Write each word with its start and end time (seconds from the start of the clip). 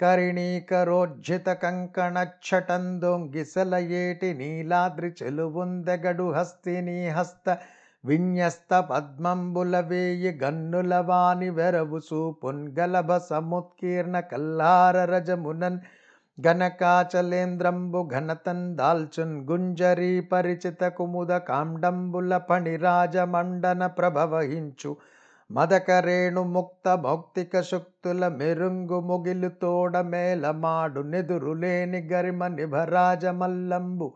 కరిణీకరోజ్జిత 0.00 1.48
కంకణ 1.48 2.26
ఏటి 3.76 4.34
నీలాద్రి 4.34 5.12
చెలువుందెగడు 5.22 6.32
హస్తిని 6.32 7.08
హస్త 7.08 7.58
విన్యస్త 8.04 8.80
పద్మంబుల 8.80 9.80
వేయి 9.80 10.40
గన్నుల 10.44 10.94
వెరవు 11.50 11.98
సూపున్ 11.98 12.78
గలభ 12.78 13.16
సముత్కీర్ణ 13.16 14.20
కల్లార 14.20 15.04
రజమునన్ 15.04 15.80
ఘనకాచలేంద్రంబు 16.40 18.08
ఘనతన్ 18.12 18.76
దాల్చున్ 18.76 19.36
గుంజరీ 19.50 20.20
పరిచిత 20.20 20.88
కుముద 20.88 21.32
కాండంబుల 21.38 22.40
ఫణిరాజ 22.48 23.16
మండన 23.16 23.86
ప్రభవహించు 23.86 24.96
మదకరేణు 25.50 26.42
ముక్త 26.42 26.94
భౌక్తిక 26.94 27.60
శక్తుల 27.60 28.28
మెరుంగు 28.28 29.00
ముగిలు 29.00 29.48
తోడ 29.48 29.98
మేలమాడు 29.98 31.00
నెదురులేని 31.00 32.00
గరిమ 32.08 32.46
నిభరాజ 32.46 33.26
మల్లంబు. 33.26 34.12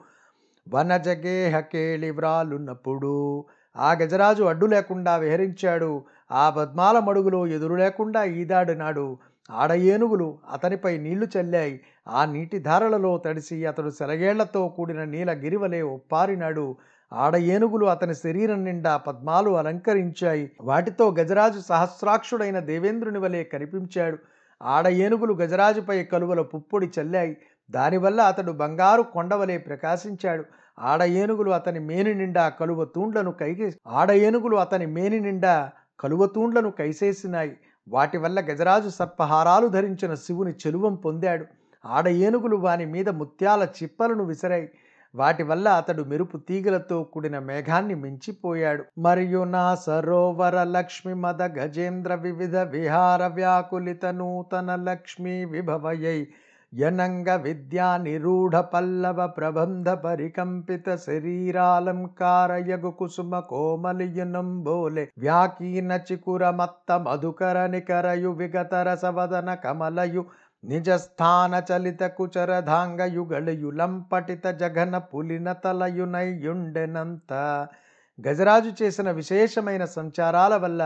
వనజగేహ 0.66 1.60
కేళి 1.60 2.10
వ్రాలునప్పుడు 2.10 3.44
ఆ 3.76 3.92
గజరాజు 3.92 4.42
అడ్డు 4.42 4.66
లేకుండా 4.66 5.16
విహరించాడు. 5.16 6.04
ఆ 6.32 6.50
పద్మాల 6.50 6.98
మడుగులో 6.98 7.46
ఎదురు 7.46 7.74
లేకుండా 7.74 8.24
ఈదాడినాడు 8.24 9.18
ఆడ 9.50 9.72
ఏనుగులు 9.72 10.38
అతనిపై 10.52 10.98
నీళ్ళు 10.98 11.26
చల్లాయి. 11.36 11.80
ఆ 12.08 12.24
నీటి 12.24 12.58
ధారలలో 12.58 13.18
తడిసి 13.18 13.66
అతడు 13.66 13.90
సెలగేళ్ళతో 13.90 14.68
కూడిన 14.68 15.04
నీల 15.04 15.32
గిరివలే 15.32 15.82
ఒప్పారినాడు. 15.82 16.76
ఆడ 17.12 17.36
ఏనుగులు 17.36 17.86
అతని 17.86 18.14
శరీరం 18.14 18.64
నిండా 18.64 18.96
పద్మాలు 18.96 19.50
అలంకరించాయి. 19.50 20.50
వాటితో 20.60 21.10
గజరాజు 21.20 21.60
సహస్రాక్షుడైన 21.60 22.58
దేవేంద్రుని 22.58 23.18
వలె 23.18 23.44
కనిపించాడు. 23.44 24.18
ఆడ 24.62 24.88
ఏనుగులు 24.88 25.34
గజరాజుపై 25.34 26.04
కలువల 26.04 26.42
పుప్పొడి 26.42 26.90
చల్లాయి. 27.00 27.36
దానివల్ల 27.74 28.20
అతడు 28.20 28.52
బంగారు 28.52 29.02
కొండవలే 29.02 29.58
ప్రకాశించాడు. 29.58 30.44
ఆడ 30.78 31.02
ఏనుగులు 31.02 31.50
అతని 31.50 31.78
మేని 31.78 32.14
నిండా 32.14 32.48
కలువ 32.48 32.84
తూండ్లను 32.84 33.32
కైగే 33.32 33.68
ఆడ 33.86 34.10
ఏనుగులు 34.10 34.56
అతని 34.56 34.86
మేని 34.86 35.20
నిండా 35.20 35.70
కలువ 36.00 36.26
తూండ్లను 36.26 36.70
కైసేసినాయి. 36.70 37.52
వాటి 37.88 38.18
వల్ల 38.18 38.40
గజరాజు 38.40 38.88
సర్పహారాలు 38.88 39.66
ధరించిన 39.66 40.14
శివుని 40.14 40.52
చెలువం 40.52 40.94
పొందాడు. 40.94 41.46
ఆడ 41.86 42.08
ఏనుగులు 42.08 42.56
వాని 42.56 42.86
మీద 42.86 43.08
ముత్యాల 43.08 43.68
చిప్పలను 43.82 44.24
విసిరాయి. 44.24 44.68
వాటి 45.14 45.42
వల్ల 45.42 45.68
అతడు 45.68 46.02
మెరుపు 46.02 46.36
తీగలతో 46.38 46.98
కూడిన 47.04 47.38
మేఘాన్ని 47.38 47.94
మించిపోయాడు. 47.94 48.84
మరియు 48.98 49.44
నా 49.44 49.74
సరోవర 49.74 50.62
లక్ష్మి 50.62 51.14
మద 51.14 51.42
గజేంద్ర 51.58 52.14
వివిధ 52.14 52.56
విహార 52.56 53.26
వ్యాకులిత 53.26 54.06
నూతన 54.06 54.74
లక్ష్మీ 54.74 55.44
విభవయై 55.44 56.28
యనంగ 56.72 57.28
విద్యా 57.36 57.86
నిరూఢ 57.96 58.56
పల్లవ 58.72 59.26
ప్రబంధ 59.28 59.88
పరికంపిత 60.04 60.94
శరీరాలంకారయగు 61.06 62.90
కుసుమ 62.90 63.40
కోమలియునంబోలే 63.40 65.04
వ్యాకీన 65.18 65.92
చికుర 66.08 66.50
మత్త 66.50 66.92
మధుకర 66.98 67.66
నికరయు 67.66 68.30
విగత 68.32 68.74
రసవదన 68.88 69.54
కమలయు 69.54 70.22
నిజస్థాన 70.64 71.62
చలిత 71.70 72.02
కుచరధాంగ 72.16 73.00
లంపటిత 73.72 74.46
జఘన 74.60 74.98
పులిన 75.10 75.52
తలయునయుండెనంత 75.64 77.32
గజరాజు 78.18 78.72
చేసిన 78.82 79.10
విశేషమైన 79.10 79.84
సంచారాల 79.96 80.56
వల్ల 80.56 80.82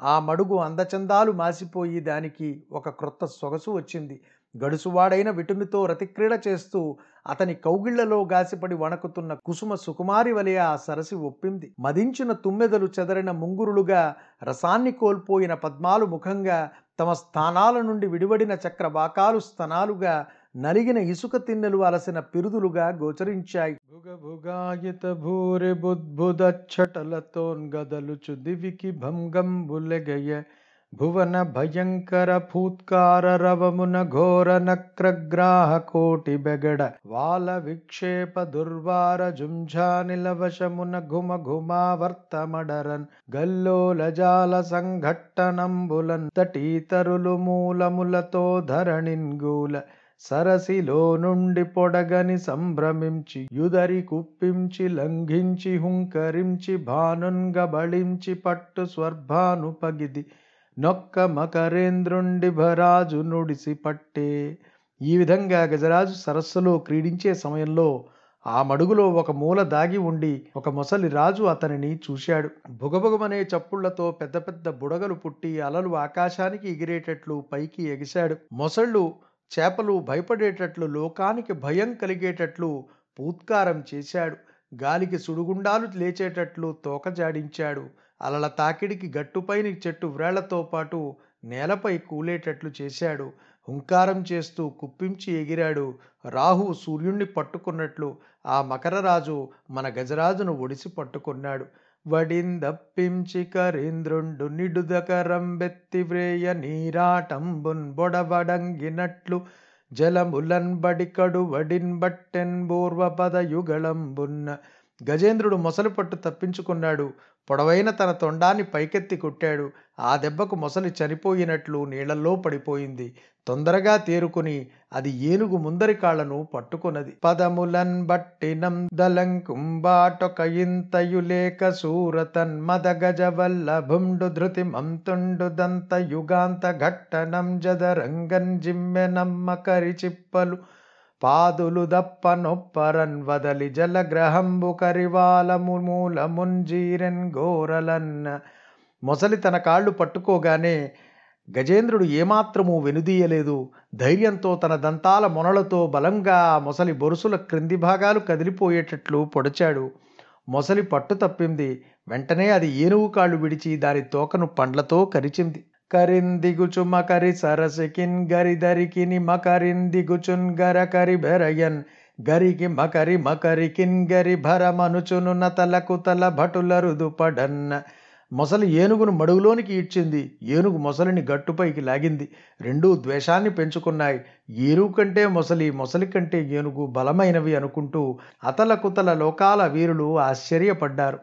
ఆ 0.00 0.14
మడుగు 0.20 0.56
అందచందాలు 0.58 1.32
మాసిపోయి 1.32 2.00
దానికి 2.00 2.48
ఒక 2.70 2.88
క్రొత్త 2.90 3.24
సొగసు 3.32 3.70
వచ్చింది. 3.70 4.16
గడుసువాడైన 4.56 5.30
విటునితో 5.30 5.86
రతిక్రీడ 5.86 6.40
చేస్తూ 6.48 6.96
అతని 7.26 7.54
కౌగిళ్ళలో 7.54 8.28
గాసిపడి 8.32 8.74
వణకుతున్న 8.74 9.34
కుసుమ 9.34 9.74
సుకుమారి 9.74 10.32
వలె 10.32 10.56
ఆ 10.56 10.76
సరసి 10.76 11.14
ఒప్పింది. 11.14 11.74
మదించిన 11.80 12.32
తుమ్మెదలు 12.32 12.88
చెదరిన 13.00 13.30
ముంగురులుగా 13.30 14.14
రసాన్ని 14.42 14.92
కోల్పోయిన 14.92 15.54
పద్మాలు 15.54 16.06
ముఖంగా 16.06 16.70
తమ 17.00 17.12
స్థానాల 17.12 17.80
నుండి 17.80 18.06
విడివడిన 18.06 18.52
చక్రవాకాలు 18.66 19.38
స్తనాలుగా 19.38 20.26
నలిగిన 20.56 20.98
ఇసుక 20.98 21.36
తిన్నెలు 21.36 21.78
అలసిన 21.84 22.18
పిరుదులుగా 22.20 22.88
గోచరించాయి. 22.88 23.76
భుగభుగాయిత 23.92 25.12
భూరి 25.12 25.72
బుద్భుద 25.72 26.42
చటలతోన్ 26.72 27.72
గదలుచు 27.74 28.34
దివికి 28.34 28.90
భంగంబులెగయ 28.90 30.42
భువన 30.92 31.36
భయంకర 31.50 32.30
భూత్కార 32.46 33.26
రవమున 33.36 33.96
ఘోర 34.14 34.48
నక్రగ్రాహ 34.64 35.76
కోటి 35.86 36.34
బెగడ 36.36 36.80
వాల 37.06 37.50
విక్షేప 37.58 38.42
దుర్వార 38.50 39.28
జుంఝానిలవశమున 39.30 40.98
ఘుమ 41.10 41.36
ఘుమావర్తమడరన్ 41.46 43.06
గల్లోల 43.36 44.10
జాల 44.14 44.60
సంఘట్టనంబులన్ 44.70 46.28
తటీతరులు 46.38 47.36
మూలములతో 47.44 48.44
ధరణిన్గూల 48.68 49.74
సరసిలో 50.22 51.00
నుండి 51.16 51.62
పొడగని 51.74 52.38
సంభ్రమించి 52.44 53.40
యుదరి 53.52 54.00
కుప్పించి 54.04 54.86
లంఘించి 54.96 55.72
హుంకరించి 55.78 56.74
భానున్గబళించి 56.86 58.34
పట్టు 58.42 58.84
స్వర్భాను 58.92 59.70
పగిది 59.82 60.22
నొక్క 60.80 61.18
మకరేంద్రుండి 61.18 62.50
భరాజు 62.50 63.16
నుడిసి 63.16 63.74
పట్టే. 63.74 64.58
ఈ 65.02 65.16
విధంగా 65.16 65.62
గజరాజు 65.62 66.14
సరస్సులో 66.14 66.78
క్రీడించే 66.78 67.34
సమయంలో 67.34 68.04
ఆ 68.46 68.62
మడుగులో 68.62 69.10
ఒక 69.10 69.30
మూల 69.30 69.62
దాగి 69.62 69.98
ఉండి 69.98 70.46
ఒక 70.56 70.68
మొసలి 70.68 71.08
రాజు 71.08 71.42
అతనిని 71.42 71.90
చూశాడు. 71.96 72.50
భుగభుగమనే 72.70 73.40
చప్పుళ్ళతో 73.42 74.10
పెద్ద 74.10 74.36
పెద్ద 74.36 74.68
బుడగలు 74.68 75.14
పుట్టి 75.14 75.60
అలలు 75.60 75.96
ఆకాశానికి 75.96 76.72
ఎగిరేటట్లు 76.72 77.44
పైకి 77.52 77.82
ఎగిశాడు. 77.82 78.36
మొసళ్ళు 78.52 79.12
చేపలు 79.52 79.98
భయపడేటట్లు 80.08 80.86
లోకానికి 80.86 81.52
భయం 81.52 81.94
కలిగేటట్లు 81.94 82.84
పూత్కారం 83.18 83.84
చేశాడు. 83.94 84.36
గాలికి 84.74 85.18
సుడుగుండాలు 85.18 85.88
లేచేటట్లు 85.96 86.76
తోక 86.84 87.08
జాడించాడు 87.08 87.84
అలల 88.22 88.46
తాకిడికి 88.46 89.18
గట్టుపైన 89.18 89.66
చెట్టు 89.66 90.06
వ్రేళ్ళతో 90.06 90.62
పాటు 90.62 91.16
నేలపై 91.44 91.98
కూలేటట్లు 91.98 92.70
చేశాడు. 92.82 93.32
హుంకారం 93.68 94.24
చేస్తూ 94.32 94.68
కుప్పించి 94.68 95.32
ఎగిరాడు. 95.32 95.94
రాహు 96.28 96.72
సూర్యుణ్ణి 96.72 97.24
పట్టుకున్నట్లు 97.24 98.16
ఆ 98.46 98.62
మకరరాజు 98.62 99.36
మన 99.70 99.88
గజరాజును 99.88 100.52
ఒడిసి 100.52 100.88
పట్టుకున్నాడు. 100.88 101.66
వడిందప్పించి 102.06 103.44
కరీంద్రుండు 103.44 104.44
నిడుదకరంబెత్తి 104.48 106.02
వ్రేయ 106.02 106.52
నీరాటంబున్ 106.52 107.92
బొడబడంగినట్లు 107.92 109.38
జలములన్ 109.92 110.74
బడికడు 110.74 111.38
వడిన్ 111.38 111.98
బట్టెన్ 111.98 112.70
పూర్వపద 112.70 113.36
గజేంద్రుడు 115.10 115.56
మొసలి 115.56 115.88
పట్టు 115.88 116.16
తప్పించుకున్నాడు. 116.16 117.12
పొడవైన 117.50 117.90
తన 117.90 118.12
తొండాన్ని 118.12 118.64
పైకెత్తి 118.64 119.16
కొట్టాడు. 119.16 119.70
ఆ 120.00 120.16
దెబ్బకు 120.16 120.56
మొసలి 120.56 120.94
చనిపోయినట్లు 120.98 121.84
నీళ్ళలో 121.84 122.36
పడిపోయింది. 122.36 123.14
తొందరగా 123.46 123.96
తేరుకుని 123.96 124.66
అది 124.92 125.10
ఏనుగు 125.10 125.56
ముందరి 125.56 125.94
కాళ్ళను 125.94 126.48
పట్టుకున్నది. 126.54 127.16
పదములన్ 127.24 128.06
బట్టినం 128.06 128.88
దలంకుంబాటొకయింతయులేక 128.94 131.70
సూరతన్ 131.70 132.60
మద 132.60 133.04
గజవల్లభుండు 133.04 134.28
ధృతి 134.28 134.62
మంతుండు 134.62 135.48
దంత 135.48 136.08
యుగాంత 136.12 136.80
ఘట్టనం 136.80 137.60
జదరంగన్ 137.60 138.60
జిమ్మెనమ్మ 138.60 139.20
నమ్మకరి 139.20 139.94
చిప్పలు 140.04 140.58
పాదులు 141.22 141.86
దప్ప 141.86 142.34
నొప్పరన్ 142.34 143.22
వదలి 143.22 143.70
జలగ్రహంబు 143.70 144.72
కరివాలము 144.72 145.76
మూలముంజీరన్ 145.76 147.32
గోరలన్న 147.36 148.40
మొసలి 149.04 149.36
తన 149.36 149.58
కాళ్ళు 149.58 149.90
పట్టుకోగానే 149.90 150.92
గజేంద్రుడు 151.58 152.04
ఏమాత్రమూ 152.04 152.78
వెనుదీయలేదు. 152.78 153.70
ధైర్యంతో 153.94 154.56
తన 154.56 154.76
దంతాల 154.76 155.26
మొనలతో 155.26 155.86
బలంగా 155.86 156.36
ఆ 156.36 156.58
మొసలి 156.58 156.92
బొరుసుల 156.92 157.36
క్రింది 157.36 157.76
భాగాలు 157.76 158.18
కదిలిపోయేటట్లు 158.20 159.30
పొడిచాడు. 159.36 159.90
మొసలి 160.48 160.82
పట్టు 160.82 161.14
తప్పింది. 161.14 161.84
వెంటనే 162.08 162.50
అది 162.50 162.68
ఏనుగు 162.68 163.08
కాళ్ళు 163.08 163.36
విడిచి 163.36 163.76
దాని 163.76 164.00
తోకను 164.00 164.46
పండ్లతో 164.46 165.04
కరిచింది. 165.04 165.64
కరిందిగుచు 165.90 166.82
మకరి 166.84 167.32
సరసికిన్ 167.32 168.32
గరిదరికిని 168.32 169.18
మకరిందిగుచున్ 169.18 170.60
గరకరి 170.60 171.16
బెరయన్ 171.16 171.80
గరికి 172.18 172.66
మకరి 172.66 173.16
మకరికిన్ 173.16 174.08
గరి 174.12 174.36
భరమనుచును 174.36 175.32
నతలకు 175.32 175.96
తల 175.96 176.28
భటుల 176.28 176.80
రుదుపడన్ 176.80 177.62
మొసలి 178.32 178.66
ఏనుగును 178.72 179.12
మడుగులోనికి 179.12 179.72
ఈడ్చింది. 179.74 180.20
ఏనుగు 180.42 180.76
మొసలిని 180.76 181.22
గట్టుపైకి 181.30 181.80
లాగింది. 181.80 182.26
రెండూ 182.60 182.96
ద్వేషాన్ని 182.96 183.50
పెంచుకున్నాయి. 183.50 184.18
ఏనుగు 184.50 184.92
కంటే 184.92 185.26
మొసలి 185.26 185.70
మొసలి 185.70 186.06
కంటే 186.06 186.38
ఏనుగు 186.50 186.86
బలమైనవి 186.86 187.54
అనుకుంటూ 187.56 188.02
అతల 188.44 188.74
కుతల 188.74 189.12
లోకాల 189.14 189.66
వీరులు 189.66 190.18
ఆశ్చర్యపడ్డారు. 190.18 191.18